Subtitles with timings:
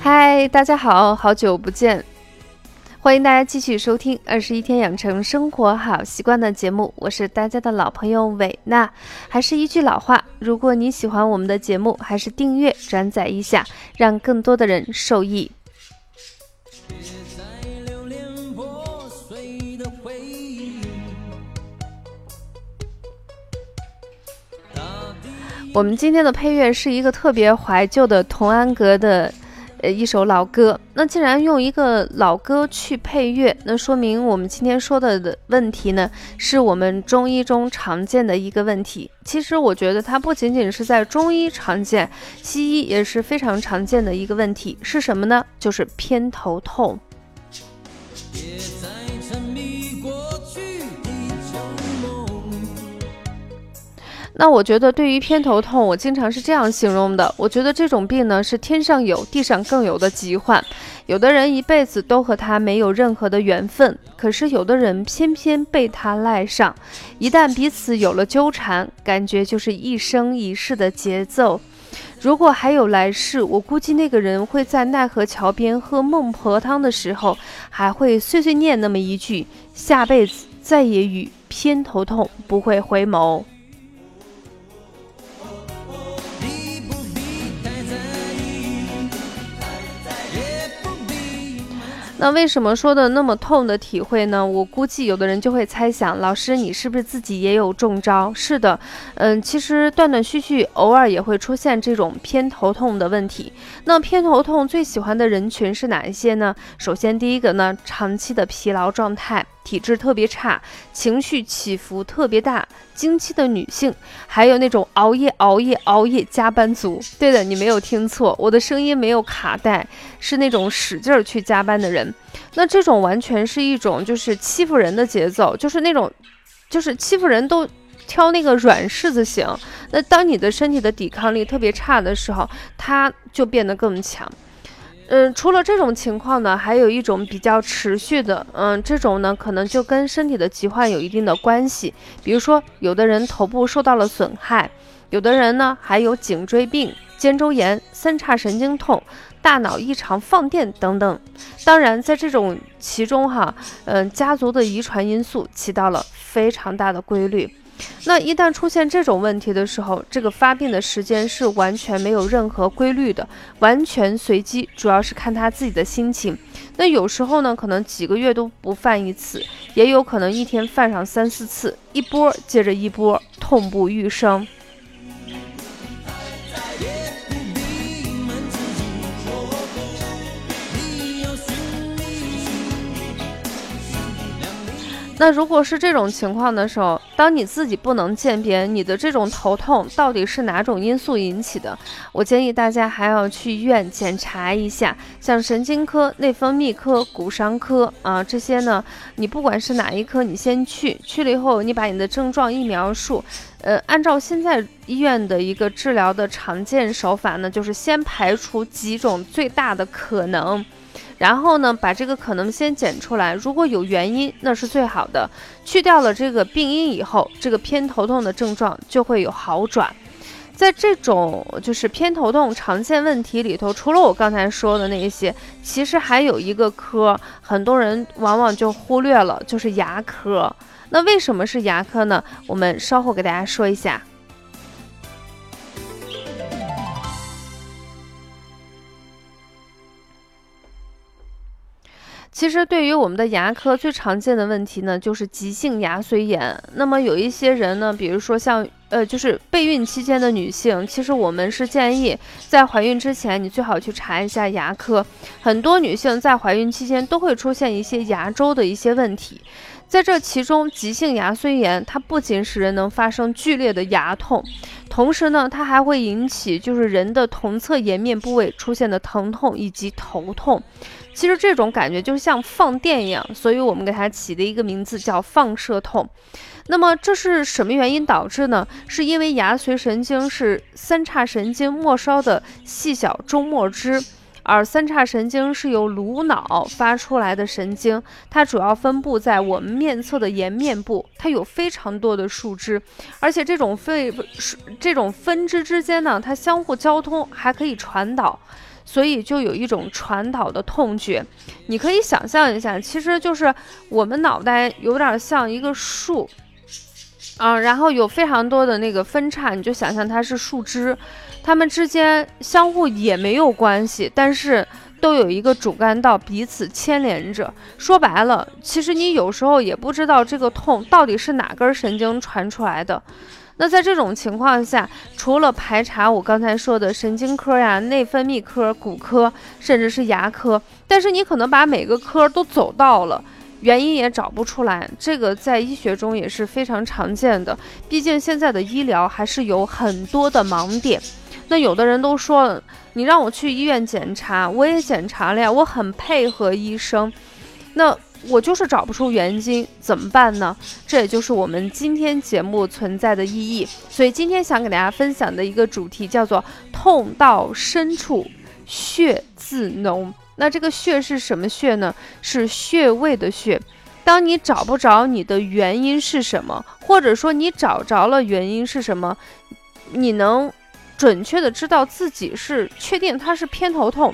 [0.00, 2.02] 嗨，大家好，好久不见，
[3.00, 8.90] 欢迎大家继续收听《二十一天养成生活好习惯》的节目，我是大家的老朋友伟娜。
[9.28, 13.66] 还是一句老话，如果你喜欢我们的节目，还是订阅、转载一下，
[13.96, 15.50] 让更多的人受益。
[25.74, 29.32] 我们今天的配乐是一个特别怀旧的童安格的。
[29.80, 30.78] 呃，一首老歌。
[30.94, 39.10] 那既然用一个老歌去配乐，那说明我们今天说的的问题呢，是我们中医中常见的一个问题。
[39.24, 42.10] 其实我觉得它不仅仅是在中医常见，
[42.42, 44.76] 西医也是非常常见的一个问题。
[44.82, 45.44] 是什么呢？
[45.58, 46.98] 就是偏头痛。
[54.40, 60.64] 那我觉得，对于偏头痛，我经常是这样形容的：我觉得这种病呢，是天上有地上更有的疾患。
[61.06, 66.72] 有的人一辈子都和他没有任何的缘分，可是有的人偏偏被他赖上。
[67.18, 71.60] 一旦彼此有了纠缠，感觉就是一生一世的节奏。
[72.20, 77.36] 如果还有来世，我估计那个人会在奈何桥边喝孟婆汤的时候，
[77.70, 83.42] 还会碎碎念那么一句：下辈子再也与偏头痛不会回眸。
[92.20, 94.44] 那为什么说的那么痛的体会呢？
[94.44, 98.32] 我估计有的人就会猜想，老师你是不是自己也有中招？
[98.34, 98.78] 是的，
[99.14, 103.52] 嗯，其实断断续续，偶尔也会出现这种偏头痛的问题。
[103.84, 106.52] 那偏头痛最喜欢的人群是哪一些呢？
[106.76, 109.46] 首先第一个呢，长期的疲劳状态。
[109.68, 110.58] 体质特别差，
[110.94, 113.94] 情绪起伏特别大，经期的女性，
[114.26, 116.98] 还有那种熬夜、熬夜、熬夜加班族。
[117.18, 119.86] 对的，你没有听错，我的声音没有卡带，
[120.20, 122.14] 是那种使劲儿去加班的人。
[122.54, 126.10] 那这种完全是一种就是欺负人的节奏，就是那种，
[126.70, 127.68] 就是欺负人都
[128.06, 129.46] 挑那个软柿子型。
[129.90, 132.48] 那当你的身体的抵抗力特别差的时候，
[132.78, 134.26] 它就变得更强。
[135.10, 141.94] 嗯，除了这种情况呢，还有一种比较持续的，嗯，这种呢可能就跟身体的疾患有一定的关系。
[142.22, 144.70] 比如说，有的人头部受到了损害，
[145.08, 149.02] 有的人呢还有颈椎病、肩周炎、三叉神经痛、
[149.40, 151.20] 大脑异常放电等等。
[151.64, 153.54] 当然，在这种其中哈，
[153.86, 157.50] 嗯，家族的遗传因素起到了非常大的规律。
[158.04, 163.26] 那一旦出现这种问题的时候，这个发病的时间是完全没有任何规律的，
[163.58, 166.36] 完全随机，主要是看他自己的心情。
[166.76, 169.44] 那有时候呢，可能几个月都不犯一次，
[169.74, 174.46] 也有可能一天犯上三四次，一波接着一波，痛不欲生。
[185.20, 191.76] 那如果是这种情况的时候，当你自己不能鉴别你的这种头痛到底是哪种因素引起的，
[192.12, 198.82] 我建议大家还要去医院检查一下，像神经科、内分泌科、骨伤科啊这些呢，
[199.16, 203.22] 你不管是哪一科，你先去，去了以后你把你的症状一描述，
[203.62, 210.64] 呃，按照现在医院的一个治疗的常见手法呢，就是先排除几种最大的可能。
[211.18, 215.28] 然后呢，把这个可能先检出来，如果有原因，那是最好的。
[215.64, 219.94] 去掉了这个病因以后，这个偏头痛的症状就会有好转。
[220.54, 230.54] 在这种就是偏头痛常见问题里头，除了我刚才说的那些，其实还有一个科，很多人往往就忽略了，就是牙科。
[230.90, 232.22] 那为什么是牙科呢？
[232.46, 234.02] 我们稍后给大家说一下。
[242.38, 246.56] 其实，对于我们的牙科最常见的问题呢，就是急性牙髓炎。
[246.74, 252.16] 那么有一些人呢，比如说像呃，就是备孕期间的女性，其实我们是建议
[252.46, 255.04] 在怀孕之前，你最好去查一下牙科。
[255.40, 259.40] 很多女性在怀孕期间都会出现一些牙周的一些问题，
[259.88, 264.40] 在这其中，急性牙髓炎它不仅使人能发生剧烈的牙痛，
[264.98, 270.60] 同时呢，它还会引起就是人的同侧颜面部位出现的疼痛以及头痛。
[271.14, 276.08] 其实这种感觉就像放电一样，所以我们给它起的一个名字叫放射痛。
[276.66, 278.66] 那么这是什么原因导致呢？
[278.88, 284.02] 是因为牙髓神经是三叉神经末梢的细小中末支，
[284.48, 292.80] 而三叉神经是由颅脑发出来的神经，它主要分布在我们面侧的颜面部，它有非常多的树枝，
[293.20, 294.12] 而且这种分
[294.80, 298.38] 这种分支之间呢，它相互交通还可以传导。
[298.90, 301.22] 所以就有一种传导的痛觉。
[301.66, 303.54] 你可以想象一下，其实就是
[303.90, 306.26] 我们脑袋有点像一个树，
[307.36, 310.96] 啊，然后有非常多的那个分叉，你就想象它是树枝，
[311.42, 314.66] 它们之间相互也没有关系，但是。
[315.00, 317.54] 都有一个主干道彼此牵连着。
[317.76, 323.00] 说白了，其实你有时候也不知道这个痛到底是哪根神经传出来的。
[323.58, 333.22] 那在这种情况下，除了排查我刚才说的神经科呀、内分泌科、骨科，甚至是牙科，但是你可能把每个科都走到了，
[333.60, 334.88] 原因也找不出来。
[334.98, 337.58] 这个在医学中也是非常常见的。
[337.88, 341.00] 毕竟现在的医疗还是有很多的盲点。
[341.48, 342.60] 那有的人都说，
[342.92, 347.10] 你让我去医院检查，我也检查了呀，我很配合医生，
[347.72, 347.96] 那
[348.28, 350.54] 我就是找不出原因，怎么办呢？
[350.86, 353.66] 这也就是我们今天节目存在的意义。
[353.88, 358.26] 所以今天想给大家分享的一个主题叫做“痛到深处，
[358.66, 360.12] 血自浓”。
[360.38, 361.94] 那这个穴是什么穴呢？
[362.22, 363.60] 是穴位的穴。
[364.02, 369.16] 当你找不着你的原因是什么，或者说你找着了原因是什么，
[369.92, 370.50] 你能。
[370.96, 374.12] 准确的知道自己是确定它是偏头痛，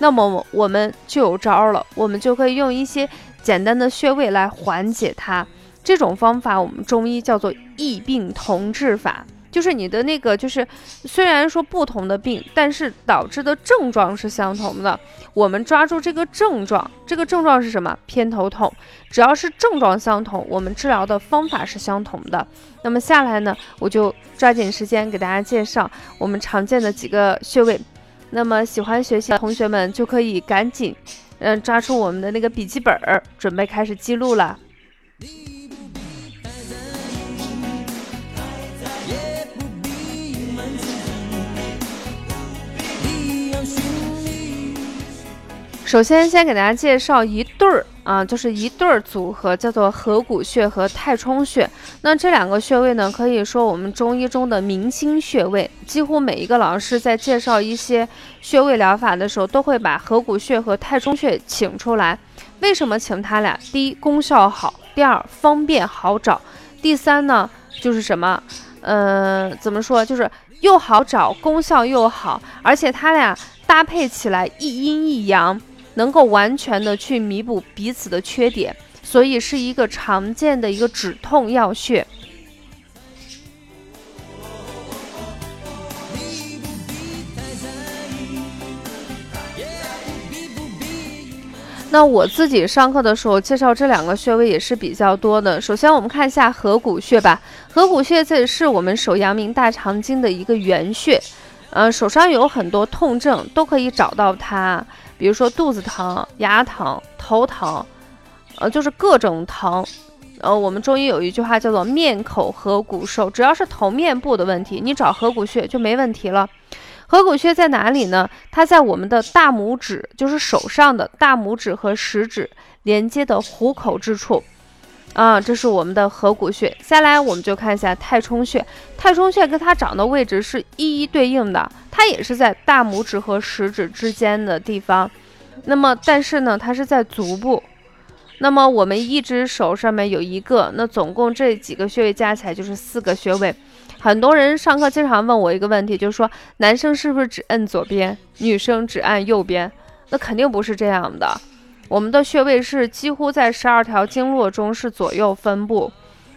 [0.00, 3.08] 那么我们就有招了，我们就可以用一些
[3.44, 5.46] 简单的穴位来缓解它。
[5.84, 9.24] 这种方法我们中医叫做异病同治法。
[9.56, 10.68] 就是你的那个，就是
[11.06, 15.00] 虽然说不同的病，但是导致的症状是相同的。
[15.32, 17.98] 我们抓住这个症状，这个症状是什么？
[18.04, 18.70] 偏头痛。
[19.08, 22.46] 只要是症状相同，我们治疗的方法是相同的。
[22.84, 27.80] 那么下来呢，我就抓紧时间给大家介绍我们常见的几个穴位。
[28.28, 30.94] 那么喜欢学习的同学们就可以赶紧，
[31.38, 34.58] 嗯，抓出我们的那个笔记本儿，准备开始记录了。
[45.96, 51.66] 首先，先给大家介绍一对儿啊，就是一对儿组合，叫做合谷穴和太冲穴。
[52.02, 58.06] 那这两个穴位呢，可以说我们中医中的明星穴位，几乎每一个老师在介绍一些
[58.42, 62.18] 穴位疗法的时候，都会把合谷穴和太冲穴请出来。
[62.60, 63.58] 为什么请他俩？
[63.72, 66.38] 第一，功效好；第二，方便好找；
[66.82, 67.48] 第三呢，
[67.80, 68.42] 就是什么？
[68.82, 70.04] 嗯，怎么说？
[70.04, 73.34] 就是又好找，功效又好，而且它俩
[73.66, 75.58] 搭配起来一阴一阳。
[75.96, 82.06] 能够完全的去弥补彼此的缺点，所以是一个常见的一个止痛药穴。
[91.88, 95.58] 那我自己上课的时候介绍这两个穴位也是比较多的。
[95.58, 97.40] 首先我们看一下合谷穴吧，
[97.72, 101.18] 合谷穴这是我们手阳明大肠经的一个原穴，
[101.70, 104.84] 呃，手上有很多痛症都可以找到它。
[105.18, 107.84] 比如说肚子疼、牙疼、头疼，
[108.58, 109.84] 呃，就是各种疼。
[110.40, 116.46] 呃，我们中医有一句话叫做“面口合谷受”，只要是头面部的问题，你找合谷穴就没问题了。
[117.06, 118.28] 合谷穴在哪里呢？
[118.50, 122.50] 它在我们的大拇指，就是手上的大拇指和食指
[122.82, 124.42] 连接的虎口之处。
[125.16, 126.76] 啊，这是我们的合谷穴。
[126.82, 128.64] 下来我们就看一下太冲穴。
[128.98, 135.10] 太冲穴跟它长的位置是一一对应的，它也是在大拇指和食指之间的地方。
[135.64, 137.62] 那么，但是呢，它是在足部。
[138.40, 143.54] 那么我们一只手上面有一个，那总共这几个穴位加起来就是四个穴位。
[143.98, 149.72] 很多人上课经常问我一个问题，就是说男生是不是只摁左边，女生只按右边？
[150.10, 151.40] 那肯定不是这样的。
[151.88, 155.90] 我们的穴位是几乎在十二条经络中是左右分布，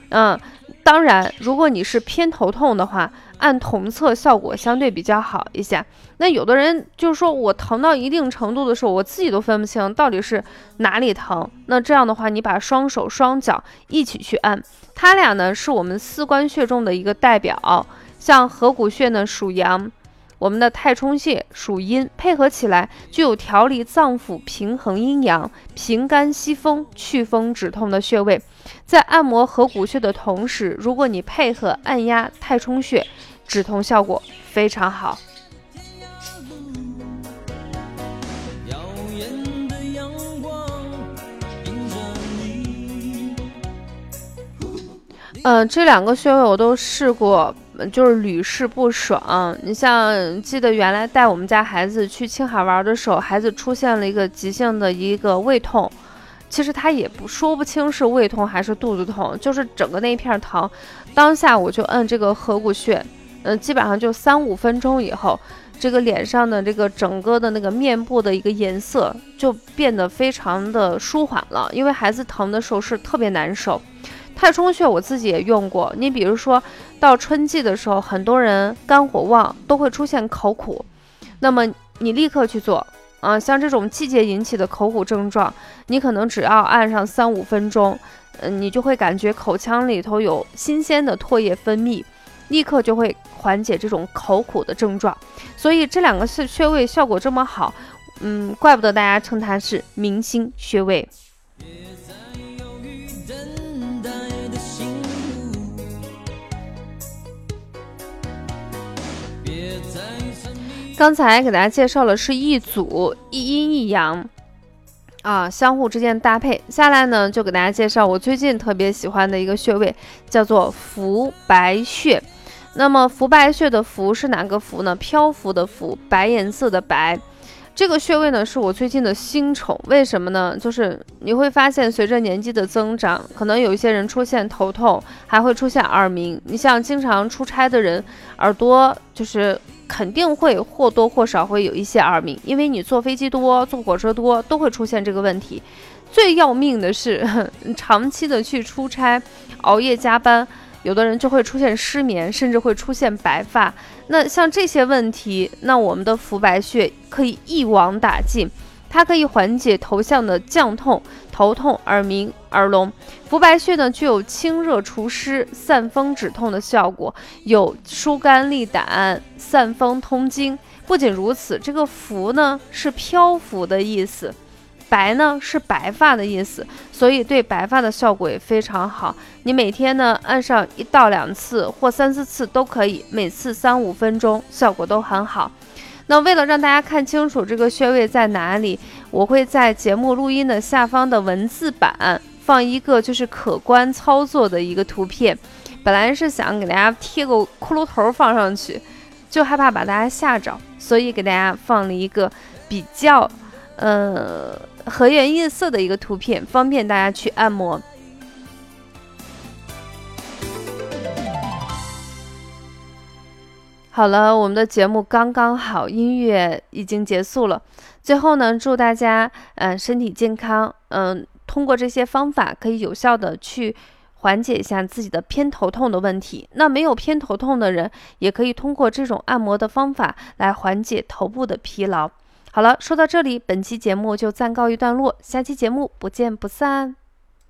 [0.10, 0.40] 嗯，
[0.84, 5.84] 当然，如果你是偏头痛的话，按同侧效果相对比较好一些。
[6.18, 10.44] 那有的人就是说我疼到一定程度的时候，我自己都分不清到底是
[10.78, 11.50] 哪里疼。
[11.68, 14.62] 那这样的话，你把双手双脚一起去按，
[14.94, 17.86] 它俩呢是我们四关穴中的一个代表，
[18.20, 19.90] 像合谷穴呢属阳。
[20.40, 28.42] 我们的太冲穴属阴，配合起来具有调理脏腑、平衡阴阳、平肝息风、祛风止痛的穴位。
[28.86, 33.06] 在按摩合谷穴的同时，如果你配合按压太冲穴，
[33.46, 35.20] 止痛效果非常好。
[45.44, 47.54] 嗯，这两个穴位我都试过。
[47.88, 49.56] 就是屡试不爽。
[49.64, 55.90] 你像记得原来带我们家孩子去青海玩的时候，孩子出现了一个急性的一个胃痛，
[56.50, 60.70] 其实他也不说不清是胃痛还是肚子痛，就是整个那一片疼。
[61.14, 63.04] 当下我就摁这个合谷穴，
[63.44, 65.40] 嗯，基本上就三五分钟以后，
[65.80, 71.70] 这个脸上的这个整个的那个面部的一个颜色就变得非常的舒缓了。
[71.72, 73.82] 因为孩子疼的时候是特别难受。
[74.36, 76.64] 太冲穴我自己也用过，你比如说
[77.00, 80.86] 到春季的时候，很多人肝火旺都会出现口苦，
[81.40, 81.66] 那么
[82.00, 82.86] 你立刻去做
[83.22, 85.54] 啊，像这种季节引起的口苦症状，
[85.88, 87.98] 你可能只要按上三五分钟，
[88.42, 92.04] 嗯，你就会感觉口腔里头有新鲜的唾液分泌，
[92.50, 95.18] 立刻就会缓解这种口苦的症状。
[95.56, 97.74] 所以这两个穴穴位效果这么好，
[98.22, 101.08] 嗯，怪不得大家称它是明星穴位。
[111.00, 114.28] 刚才给大家介绍了是一组一阴一阳
[115.22, 116.62] 啊，相互之间搭配。
[116.68, 119.96] 下来呢，就给大家介绍我最近特别喜欢的一个穴位，
[120.30, 122.22] 叫做浮白穴。
[122.74, 124.94] 那么浮白穴的浮是哪个浮呢？
[124.94, 127.18] 漂浮的浮，白颜色的白。
[127.74, 129.80] 这个穴位呢，是我最近的新宠。
[129.88, 130.58] 为什么呢？
[130.60, 136.42] 就是你会发现，随着年纪的增长，可能有一些人出现头痛，还会出现耳鸣。
[136.44, 138.04] 你像经常出差的人，
[138.40, 139.58] 耳朵就是。
[139.90, 145.62] 肯定会或多或少会有一些耳鸣，因为你坐飞机多、坐火车多，都会出现这个问题。
[146.12, 147.28] 最要命的是，
[147.76, 149.22] 长期的去出差、
[149.62, 150.48] 熬夜加班，
[150.84, 153.74] 有的人就会出现失眠，甚至会出现白发。
[154.08, 158.48] 那像这些问题，那我们的浮白穴可以一网打尽。
[158.90, 162.92] 它可以缓解头项的降痛、头痛、耳鸣、耳聋。
[163.30, 170.58] 浮白穴呢，具有清热除湿、散风止痛的效果，有疏肝利胆、散风通经。
[170.88, 174.34] 不仅如此，这个浮呢是漂浮的意思，
[174.90, 179.16] 白呢是白发的意思，所以对白发的效果也非常好。
[179.44, 185.52] 你每天呢按上一到两次或三四次都可以，每次三五分钟，效果都很好。
[186.10, 188.78] 那为了让大家看清楚这个穴位在哪里，
[189.12, 195.38] 我会在节目录音的下方的文字版放一个就是可观操作的一个图片。
[195.84, 198.82] 本来是想给大家贴个骷髅头放上去，
[199.30, 202.30] 就害怕把大家吓着，所以给大家放了一个
[202.68, 203.30] 比较
[203.76, 207.80] 呃和颜悦色的一个图片，方便大家去按摩。
[213.92, 217.62] 好了，我们的节目刚刚好，音乐已经结束了。
[218.02, 223.76] 最后呢，祝大家嗯身体健康，嗯，通过这些方法可以有效的去
[224.22, 226.48] 缓解一下自己的偏头痛的问题。
[226.54, 232.10] 那没有偏头痛的人，也可以通过这种按摩的方法来缓解头部的疲劳。
[232.52, 236.99] 好了，说到这里，本期节目就暂告一段落，下期节目不见不散。